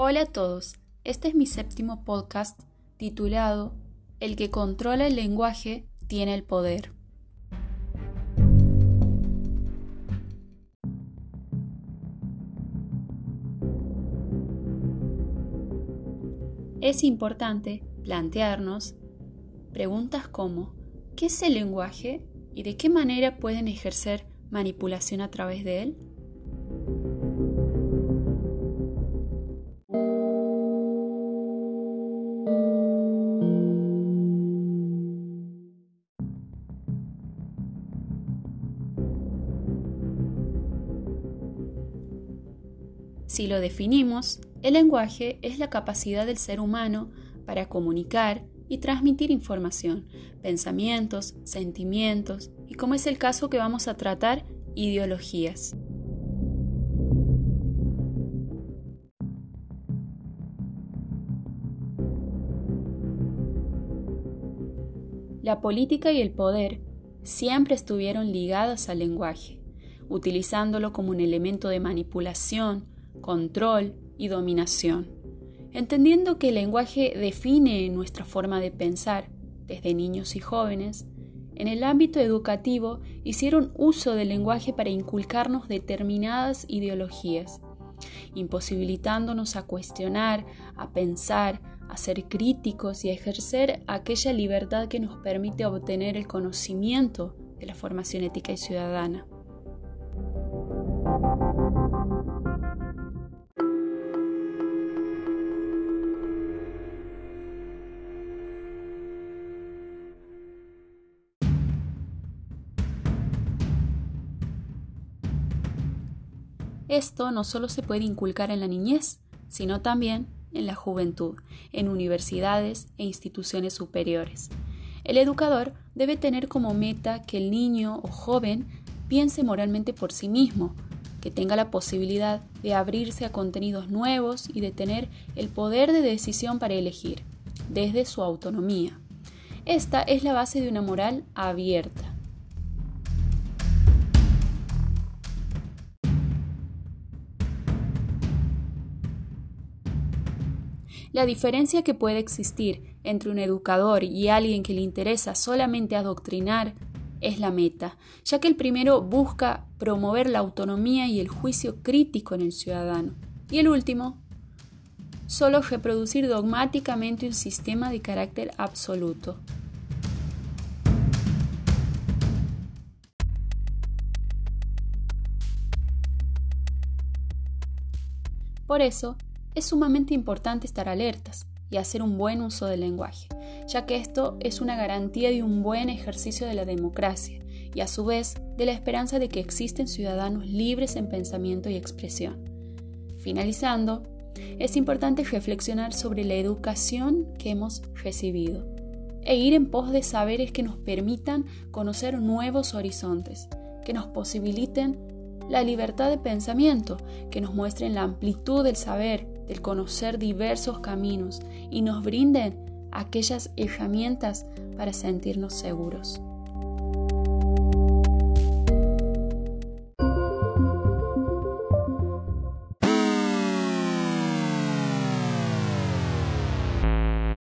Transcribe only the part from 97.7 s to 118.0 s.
formación ética y ciudadana. Esto no solo se